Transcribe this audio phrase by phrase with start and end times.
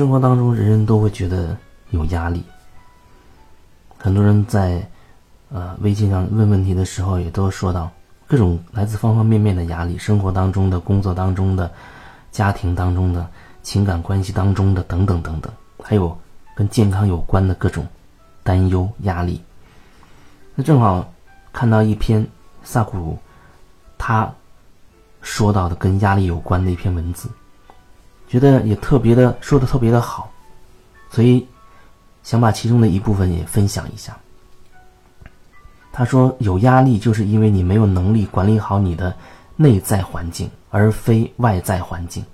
[0.00, 1.54] 生活当中，人人都会觉得
[1.90, 2.42] 有压力。
[3.98, 4.82] 很多人在
[5.50, 7.90] 呃微信上问问题的时候，也都说到
[8.26, 11.70] 各种来自方方面面的压力，生活当中的、工作当中的、
[12.32, 13.28] 家庭当中的、
[13.62, 15.52] 情感关系当中的等等等等，
[15.82, 16.18] 还有
[16.56, 17.86] 跟健康有关的各种
[18.42, 19.38] 担忧、压力。
[20.54, 21.06] 那正好
[21.52, 22.26] 看到一篇
[22.62, 23.18] 萨库鲁
[23.98, 24.32] 他
[25.20, 27.28] 说到的跟压力有关的一篇文字。
[28.30, 30.30] 觉得也特别的说的特别的好，
[31.10, 31.48] 所以
[32.22, 34.16] 想把其中的一部分也分享一下。
[35.92, 39.16] 他说：“有压力，就是因为你没有能力管理好你的
[39.56, 42.24] 内在环境，而非外在环境。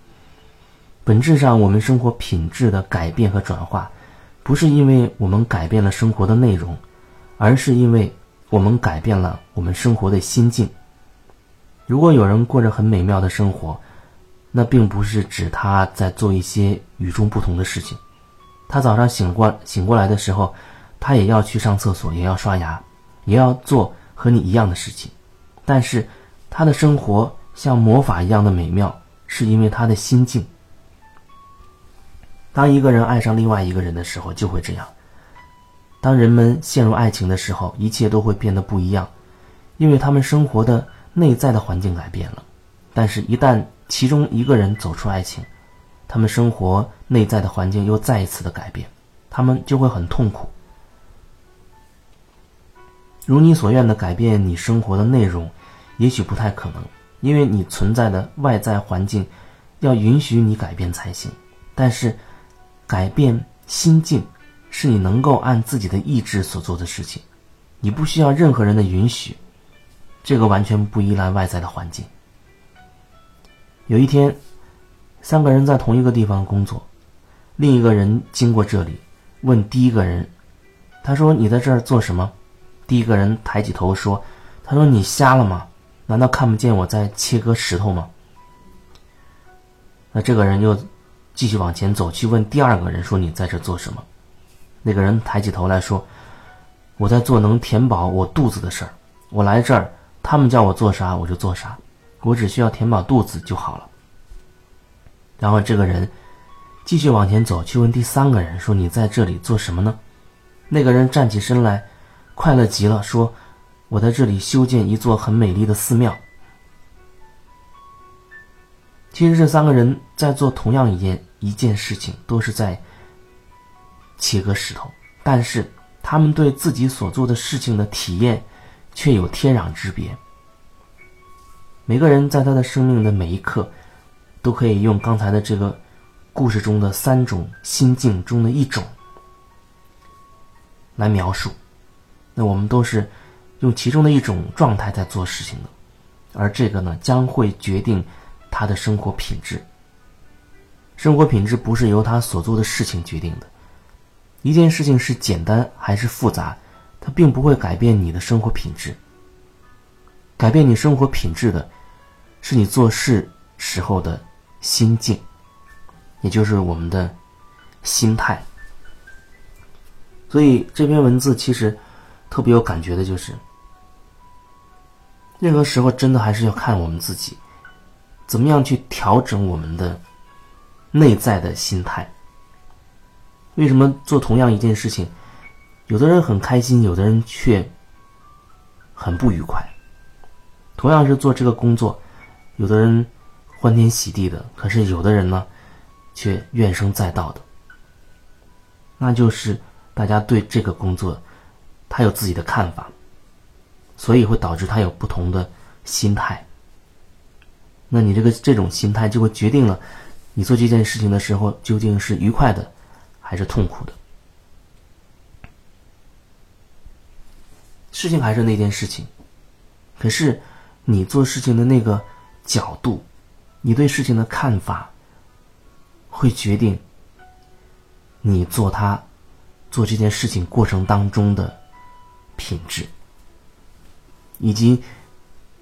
[1.02, 3.90] 本质上，我们生活品质的改变和转化，
[4.42, 6.76] 不是因为我们改变了生活的内容，
[7.38, 8.14] 而是因为
[8.50, 10.68] 我们改变了我们生活的心境。
[11.86, 13.80] 如果有人过着很美妙的生活，
[14.50, 17.96] 那并不是指他在做一些与众不同的事情。
[18.68, 20.54] 他早上醒过醒过来的时候，
[20.98, 22.82] 他也要去上厕所，也要刷牙，
[23.24, 25.10] 也要做和你一样的事情。
[25.64, 26.08] 但是，
[26.50, 30.46] 他的生活像魔法一样的美妙，是因为他的心境。
[32.52, 34.86] 当一个人爱上另外一个人的时候，就会这样。
[36.00, 39.08] 当人们陷入爱情的时候，一切都会变得不一样，
[39.76, 42.42] 因为他们生活的内在的环境改变了。
[42.94, 45.44] 但是，一旦其中一个人走出爱情，
[46.08, 48.88] 他们生活内在的环境又再一次的改变，
[49.30, 50.48] 他们就会很痛苦。
[53.24, 55.50] 如你所愿的改变你生活的内容，
[55.98, 56.82] 也许不太可能，
[57.20, 59.26] 因为你存在的外在环境
[59.80, 61.30] 要允许你改变才行。
[61.74, 62.16] 但是，
[62.86, 64.24] 改变心境
[64.70, 67.20] 是你能够按自己的意志所做的事情，
[67.80, 69.36] 你不需要任何人的允许，
[70.22, 72.04] 这个完全不依赖外在的环境。
[73.88, 74.34] 有一天，
[75.22, 76.84] 三个人在同一个地方工作，
[77.54, 78.98] 另一个人经过这里，
[79.42, 80.28] 问第一个人
[81.04, 82.32] ：“他说你在这儿做什么？”
[82.88, 84.20] 第一个人抬起头说
[84.64, 85.68] ：“他说你瞎了吗？
[86.06, 88.08] 难道看不见我在切割石头吗？”
[90.10, 90.76] 那这个人又
[91.34, 94.02] 继续往前走去问第二个人说：“你在这做什么？”
[94.82, 96.04] 那个人抬起头来说
[96.98, 98.90] ：“我在做能填饱我肚子的事儿。
[99.30, 99.88] 我来这儿，
[100.24, 101.78] 他们叫我做啥我就做啥。”
[102.26, 103.88] 我只需要填饱肚子就好了。
[105.38, 106.10] 然后这个人
[106.84, 109.96] 继续往前走，去问第三个人说：“你在这里做什么呢？”
[110.68, 111.84] 那个人站起身来，
[112.34, 113.32] 快乐极了，说
[113.88, 116.16] ：“我在这里修建一座很美丽的寺庙。”
[119.14, 122.82] 其实这三个人在做同样一件一件事情，都是在
[124.18, 124.90] 切割石头，
[125.22, 125.70] 但是
[126.02, 128.42] 他们对自己所做的事情的体验
[128.96, 130.10] 却有天壤之别。
[131.88, 133.70] 每个人在他的生命的每一刻，
[134.42, 135.78] 都可以用刚才的这个
[136.32, 138.82] 故事中的三种心境中的一种
[140.96, 141.48] 来描述。
[142.34, 143.08] 那我们都是
[143.60, 145.68] 用其中的一种状态在做事情的，
[146.32, 148.04] 而这个呢，将会决定
[148.50, 149.64] 他的生活品质。
[150.96, 153.46] 生活品质不是由他所做的事情决定的。
[154.42, 156.56] 一件事情是简单还是复杂，
[157.00, 158.92] 它并不会改变你的生活品质。
[160.36, 161.68] 改变你生活品质的。
[162.48, 164.22] 是你做事时候的
[164.60, 165.20] 心境，
[166.20, 167.12] 也就是我们的
[167.82, 168.40] 心态。
[170.28, 171.76] 所以这篇文字其实
[172.30, 173.34] 特别有感觉的，就是
[175.40, 177.36] 任何时候真的还是要看我们自己
[178.28, 180.00] 怎么样去调整我们的
[180.92, 182.08] 内在的心态。
[183.56, 185.04] 为什么做同样一件事情，
[185.88, 187.68] 有的人很开心，有的人却
[188.94, 189.68] 很不愉快？
[190.76, 192.00] 同样是做这个工作。
[192.56, 193.04] 有的人
[193.58, 195.46] 欢天喜地的，可是有的人呢，
[196.14, 197.40] 却怨声载道的。
[198.96, 199.60] 那就是
[199.92, 201.20] 大家对这个工作，
[201.86, 202.88] 他有自己的看法，
[203.98, 205.50] 所以会导致他有不同的
[205.84, 206.46] 心态。
[207.90, 209.78] 那你这个这种心态就会决定了，
[210.32, 212.72] 你做这件事情的时候究竟是愉快的，
[213.20, 213.92] 还是痛苦的。
[217.92, 219.06] 事情还是那件事情，
[219.98, 220.40] 可是
[220.86, 222.02] 你做事情的那个。
[222.46, 223.04] 角度，
[223.60, 224.88] 你对事情的看法，
[226.08, 226.78] 会决定
[228.20, 229.02] 你做他
[229.70, 231.54] 做这件事情过程当中的
[232.36, 232.86] 品质，
[234.38, 234.80] 以及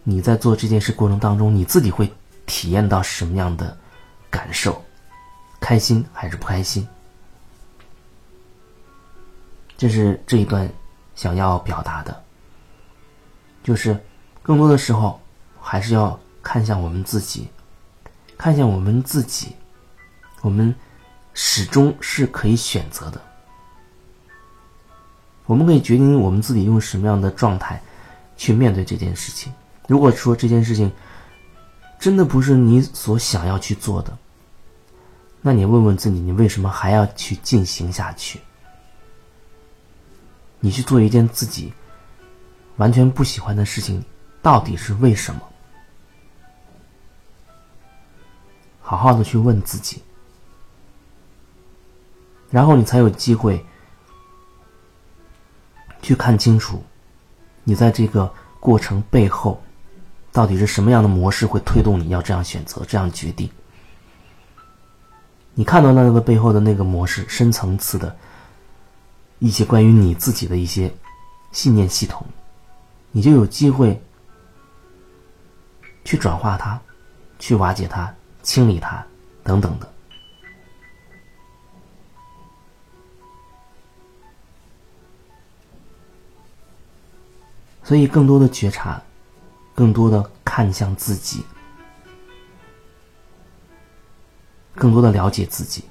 [0.02, 2.12] 你在做这件事过程当中，你自己会
[2.44, 3.75] 体验到什么样的
[4.30, 4.84] 感受，
[5.58, 6.87] 开心还是不开心？
[9.78, 10.70] 这是这一段
[11.14, 12.22] 想要表达的，
[13.62, 13.98] 就是
[14.42, 15.19] 更多的时候
[15.58, 16.20] 还是要。
[16.44, 17.49] 看向我们自己，
[18.38, 19.56] 看向我们自己，
[20.43, 20.73] 我们
[21.32, 23.20] 始终是可以选择的。
[25.46, 27.82] 我们可以决定我们自己用什么样的状态
[28.37, 29.52] 去面对这件事情。
[29.88, 30.91] 如果说这件事情
[31.99, 34.17] 真的不是你所想要去做的，
[35.43, 38.40] 那你问问自己，你为什么还要去进行下去？
[40.61, 41.73] 你去做一件自己
[42.76, 44.02] 完全不喜欢的事情，
[44.40, 45.40] 到底是为什么？
[48.84, 50.02] 好好的去问自己，
[52.50, 53.64] 然后你才有机会
[56.02, 56.84] 去看清楚，
[57.64, 59.60] 你在这个过程背后，
[60.31, 63.50] 到底是什么样的模式会推动你要这样选择、这样决定？
[65.54, 68.14] 你看到那个背后的那个模式，深层次的。
[69.40, 70.90] 一些关于你自己的一些
[71.52, 72.25] 信念系统，
[73.10, 74.00] 你就有机会
[76.02, 76.80] 去转化它，
[77.38, 78.14] 去瓦解它、
[78.44, 79.05] 清理它
[79.43, 79.93] 等等的。
[87.82, 89.02] 所以，更多的觉察，
[89.75, 91.44] 更多的看向自己，
[94.75, 95.85] 更多的了解自己。